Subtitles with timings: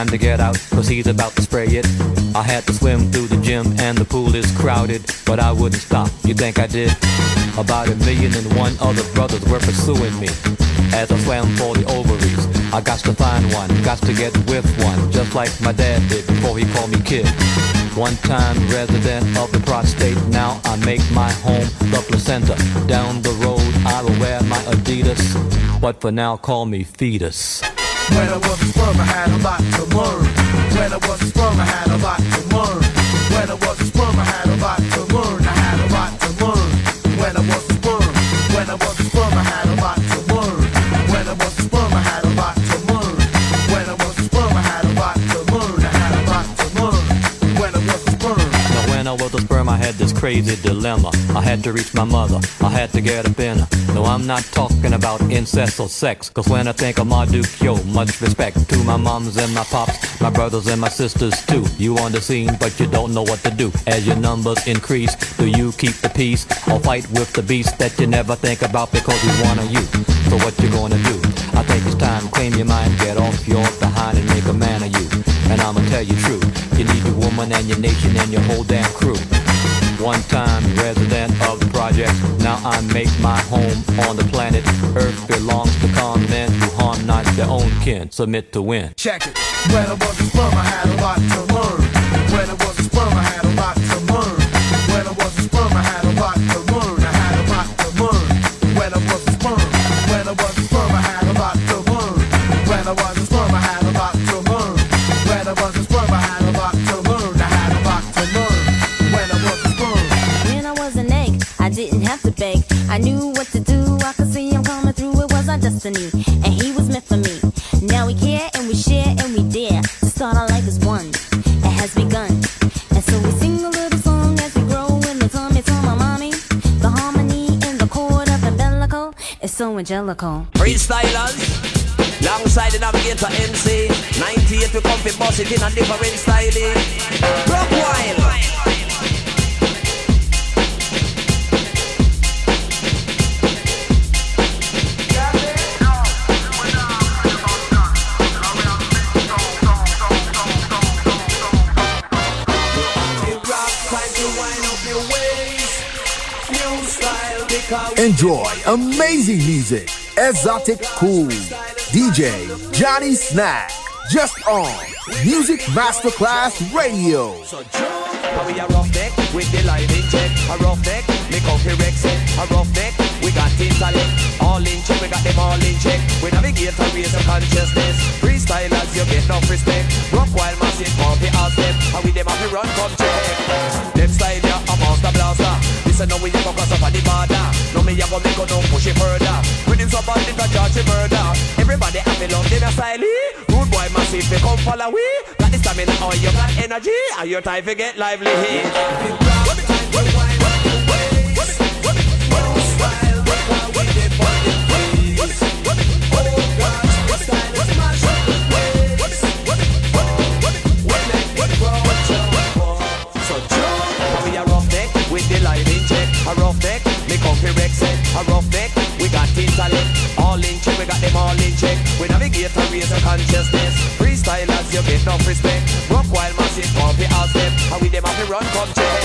[0.00, 1.84] Time to get out, cause he's about to spray it.
[2.34, 5.82] I had to swim through the gym and the pool is crowded, but I wouldn't
[5.82, 6.10] stop.
[6.24, 6.90] You think I did?
[7.58, 10.28] About a million and one other brothers were pursuing me
[10.96, 12.46] as I swam for the ovaries.
[12.72, 16.26] I got to find one, got to get with one, just like my dad did
[16.26, 17.28] before he called me kid.
[17.94, 22.56] One time resident of the prostate, now I make my home the placenta.
[22.86, 25.20] Down the road I will wear my Adidas,
[25.78, 27.60] but for now call me fetus.
[28.08, 30.24] When I was a sperm I had a lot to learn.
[30.74, 32.82] When I was a sperm I had a lot to learn.
[33.32, 35.39] When I was a sperm I had a lot to learn.
[50.20, 51.10] Crazy dilemma.
[51.34, 53.94] I had to reach my mother, I had to get up in her.
[53.94, 56.28] No, I'm not talking about incest or sex.
[56.28, 60.20] Cause when I think of Marduk, yo, much respect to my moms and my pops,
[60.20, 61.64] my brothers and my sisters too.
[61.78, 63.72] You on the scene, but you don't know what to do.
[63.86, 67.98] As your numbers increase, do you keep the peace or fight with the beast that
[67.98, 69.80] you never think about because he's one of you?
[70.28, 71.16] So what you gonna do?
[71.56, 74.82] I think it's time, claim your mind, get off your behind and make a man
[74.82, 75.08] of you.
[75.50, 76.42] And I'ma tell you true,
[76.76, 79.16] you need your woman and your nation and your whole damn crew.
[80.00, 84.64] One time resident of the project, now I make my home on the planet.
[84.96, 88.10] Earth belongs to common men who harm not their own kin.
[88.10, 88.94] Submit to win.
[88.96, 89.36] Check it.
[89.68, 91.82] When I was a sperm, I had a lot to learn.
[92.32, 93.89] When I was a sperm, I had a lot to
[112.90, 113.98] I knew what to do.
[114.04, 115.12] I could see him coming through.
[115.22, 116.10] It was our destiny,
[116.42, 117.38] and he was meant for me.
[117.86, 121.06] Now we care and we share and we dare to start our life as one.
[121.06, 122.32] It has begun,
[122.90, 125.94] and so we sing a little song as we grow in the tummy to my
[125.94, 126.32] mommy.
[126.82, 130.48] The harmony in the chord of the bellicle is so angelical.
[130.54, 131.38] Freestylers,
[132.26, 133.86] alongside the navigator MC.
[134.18, 137.79] 98 we come fi boss it in a different style.
[158.00, 159.90] Enjoy amazing music.
[160.16, 161.28] Exotic Cool.
[161.92, 162.32] DJ
[162.72, 163.70] Johnny Snack.
[164.08, 164.72] Just on
[165.22, 167.36] Music Masterclass Radio.
[167.44, 167.58] So.
[168.48, 170.32] We a rough neck with the line in check.
[170.48, 172.16] A rough neck, make up Rex it.
[172.40, 174.40] A rough neck, we got intellect.
[174.40, 176.00] All in check, we got them all in check.
[176.24, 178.00] We navigate and raise the consciousness.
[178.16, 179.92] Freestylers, you get enough respect.
[180.10, 181.76] Rock wild massive, pumpy out step.
[181.92, 183.92] How we them have to run, come check.
[183.92, 185.79] Them style, yeah, a master blaster.
[186.00, 187.44] Listen, now we go cross on the border.
[187.76, 189.36] No me a go make go no push it further.
[189.68, 191.28] With him so bad, it a charge it murder.
[191.60, 193.04] Everybody have to love them style.
[193.52, 195.04] Rude boy massive, they come follow we.
[195.36, 196.96] Got the stamina, or you got energy.
[197.18, 198.32] Are your time to get lively
[217.42, 217.72] me comfy
[218.16, 219.88] A rough neck, we got intellect.
[220.18, 221.78] All in check, we got them all in check.
[222.00, 223.74] We navigate and raise the consciousness.
[223.96, 225.64] Freestylers, you get enough respect.
[225.90, 227.52] Rock wild massive, comfy out step.
[227.70, 228.99] How we them have to run, come check.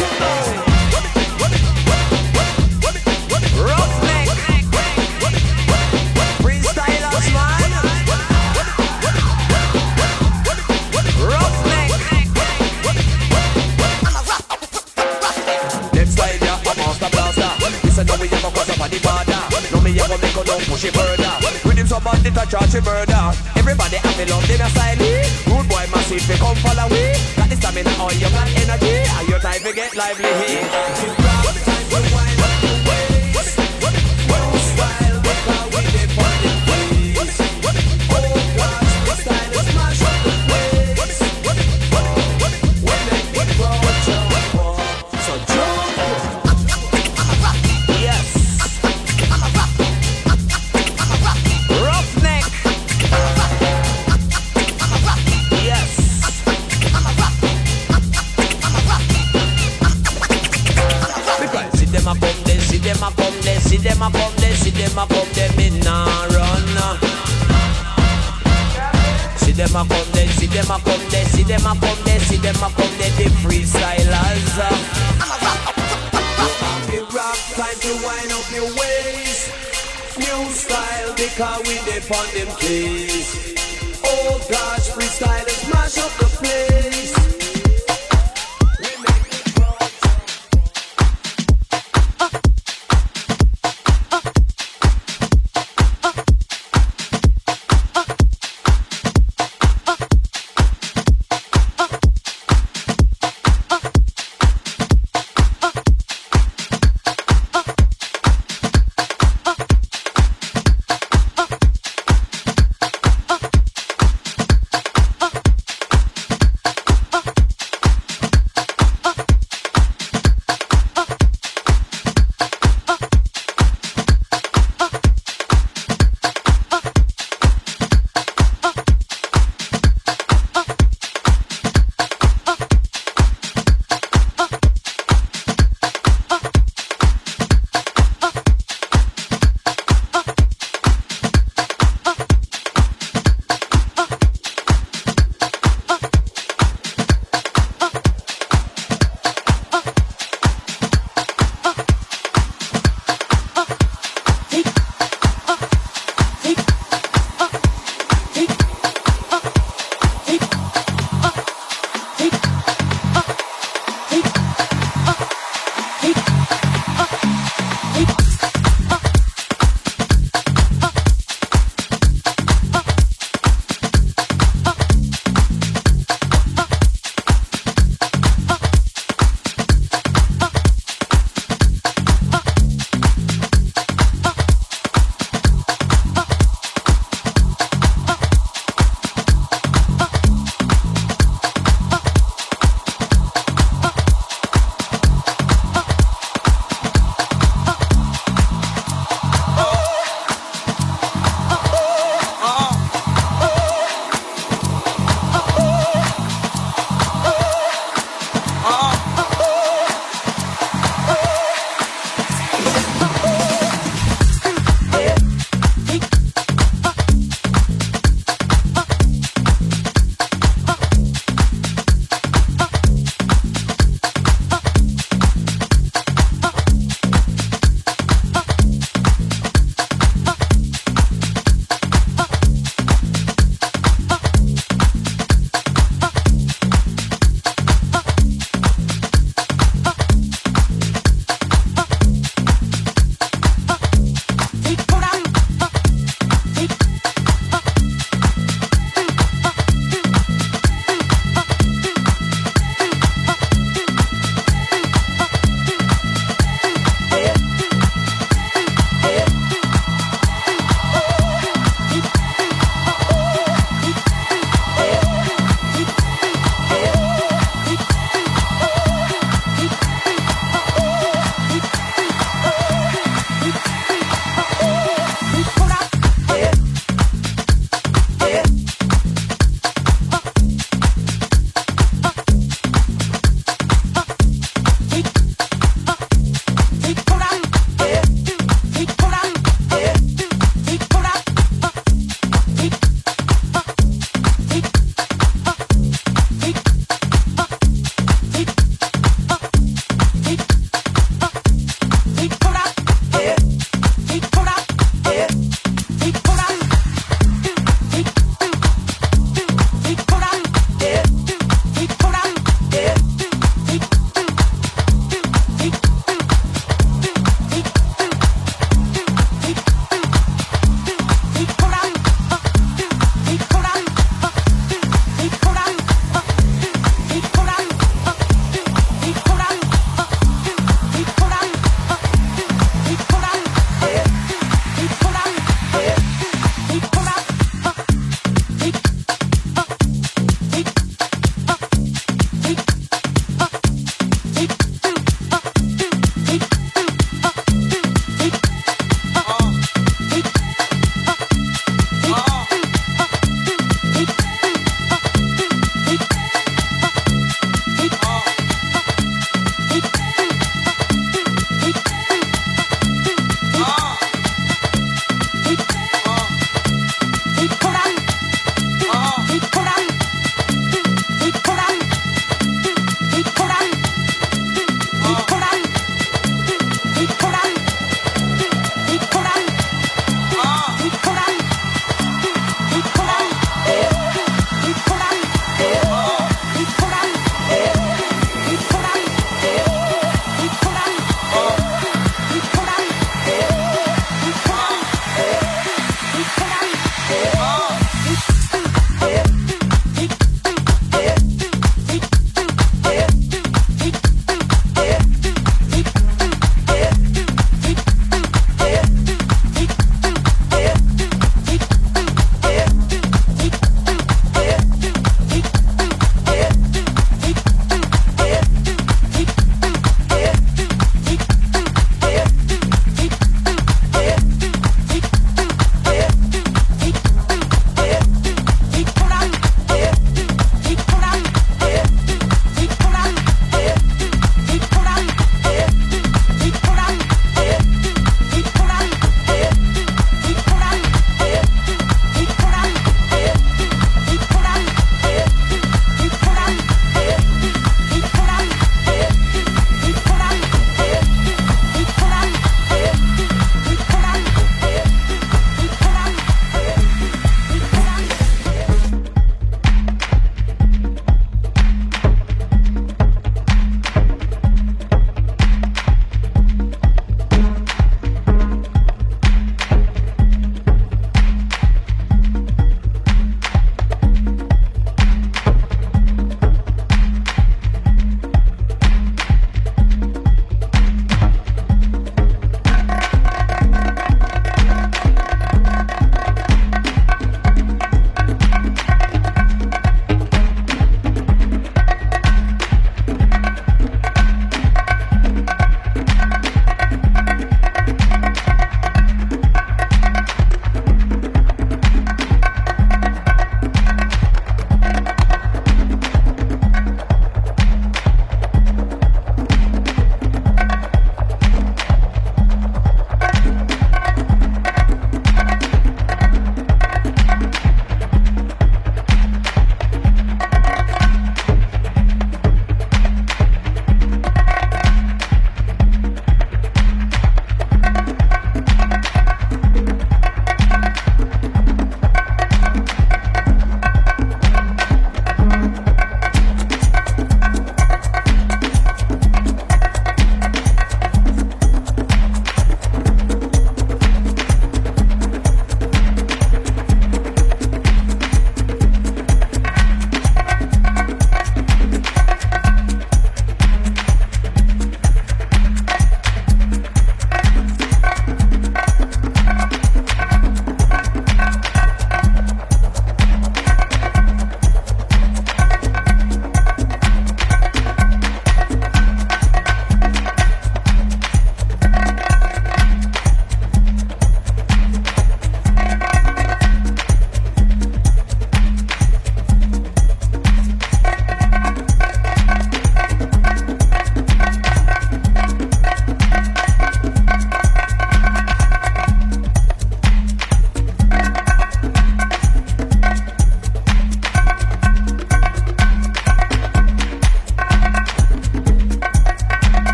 [22.26, 23.32] Somebody to charge it murder.
[23.56, 24.98] Everybody to love them a style.
[24.98, 27.14] Rude boy massive we come follow we.
[27.38, 29.06] Got the stamina or you got energy.
[29.06, 31.45] And your time to get lively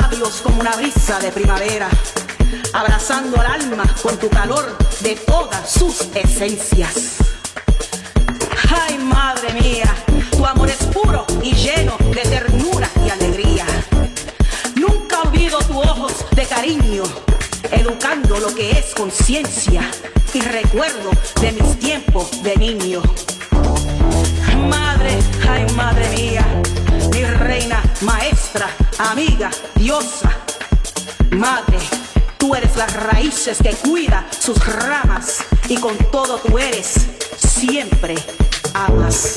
[0.00, 1.88] labios como una brisa de primavera,
[2.72, 7.16] abrazando al alma con tu calor de todas sus esencias.
[8.68, 9.94] Ay, madre mía,
[10.30, 13.66] tu amor es puro y lleno de ternura y alegría.
[14.74, 17.04] Nunca olvido tus ojos de cariño,
[17.70, 19.82] educando lo que es conciencia
[20.34, 23.02] y recuerdo de mis tiempos de niño.
[24.68, 25.18] Madre,
[25.48, 26.46] ay, madre mía,
[27.46, 28.68] reina, maestra,
[28.98, 30.30] amiga, diosa.
[31.30, 31.78] Madre,
[32.38, 37.06] tú eres las raíces que cuida sus ramas y con todo tú eres
[37.38, 38.16] siempre
[38.74, 39.34] amas.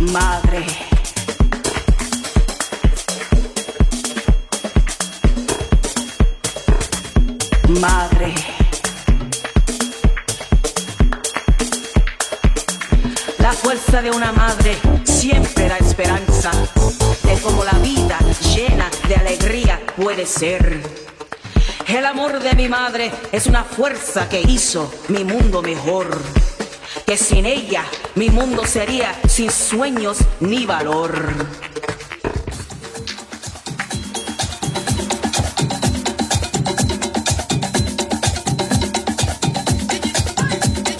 [0.00, 0.64] Madre.
[7.80, 8.34] Madre.
[13.38, 14.78] La fuerza de una madre
[15.24, 16.50] siempre da esperanza
[17.22, 18.18] de cómo la vida
[18.54, 20.82] llena de alegría puede ser.
[21.88, 26.20] El amor de mi madre es una fuerza que hizo mi mundo mejor.
[27.06, 27.84] Que sin ella
[28.16, 31.14] mi mundo sería sin sueños ni valor.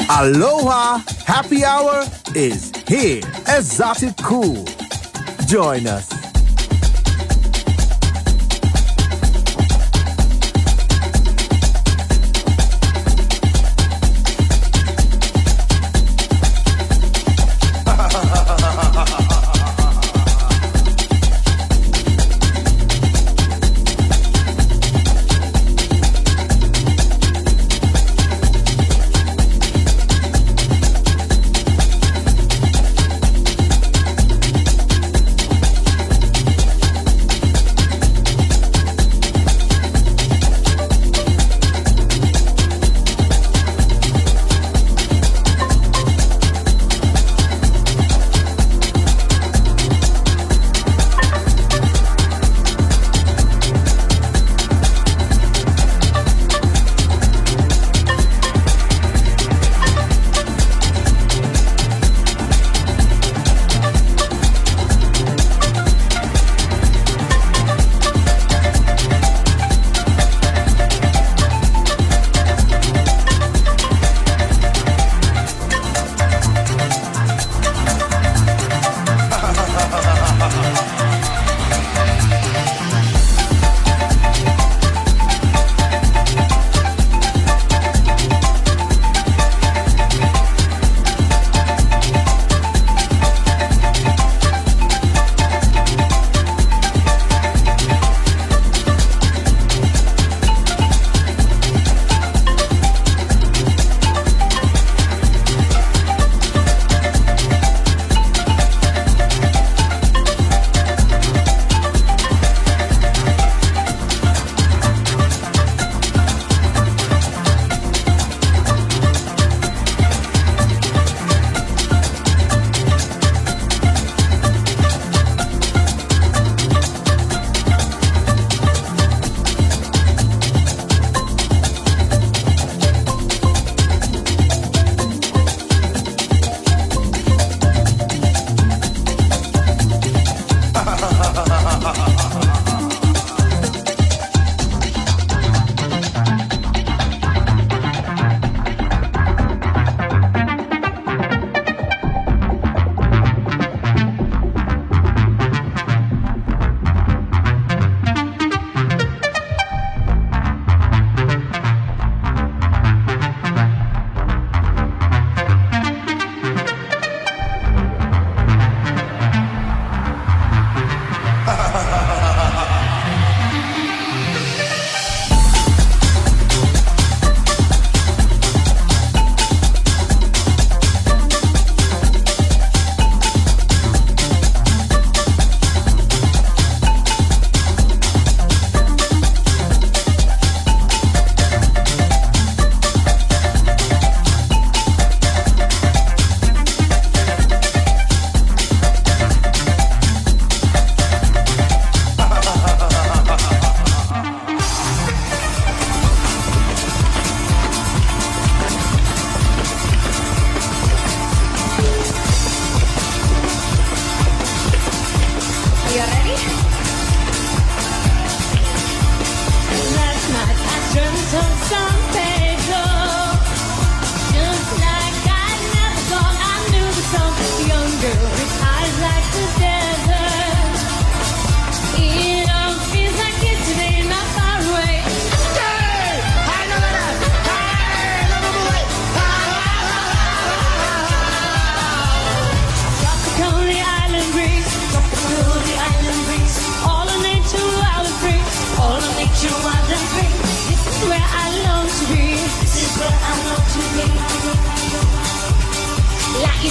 [0.08, 3.20] Aloha Happy Hour is here.
[3.46, 4.64] Esoticool.
[5.48, 6.13] Join us.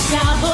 [0.10, 0.53] shower.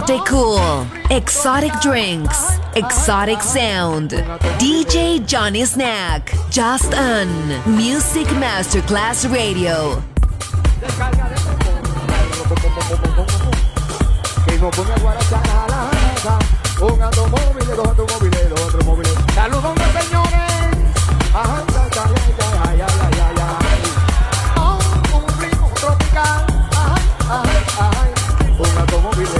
[0.00, 4.12] Exotic cool, exotic drinks, exotic sound.
[4.58, 7.28] DJ Johnny Snack, just on
[7.76, 10.02] Music Masterclass Radio.
[10.02, 10.20] Oh.
[28.60, 29.39] Un automóvil.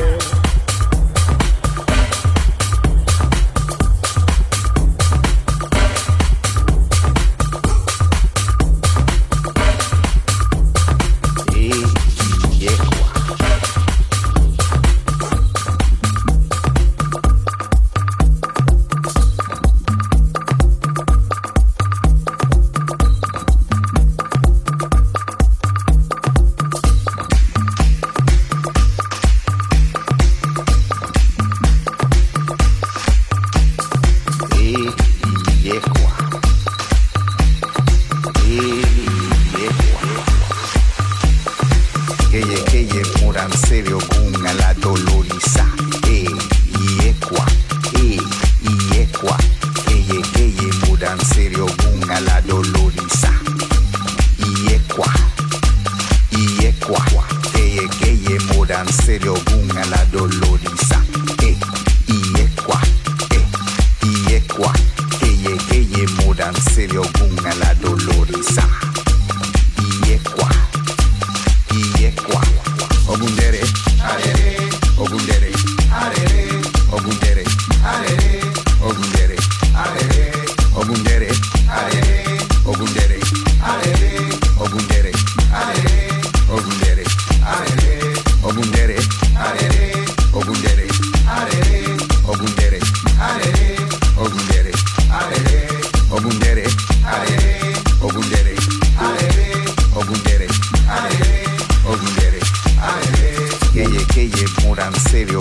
[98.01, 98.55] Ogundere.
[98.99, 99.65] Aere.
[99.95, 100.47] Ogundere.
[100.89, 101.45] Aere.
[101.85, 102.41] Ogundere.
[102.81, 103.49] Aere.
[103.75, 105.41] Yeye keye muran serio.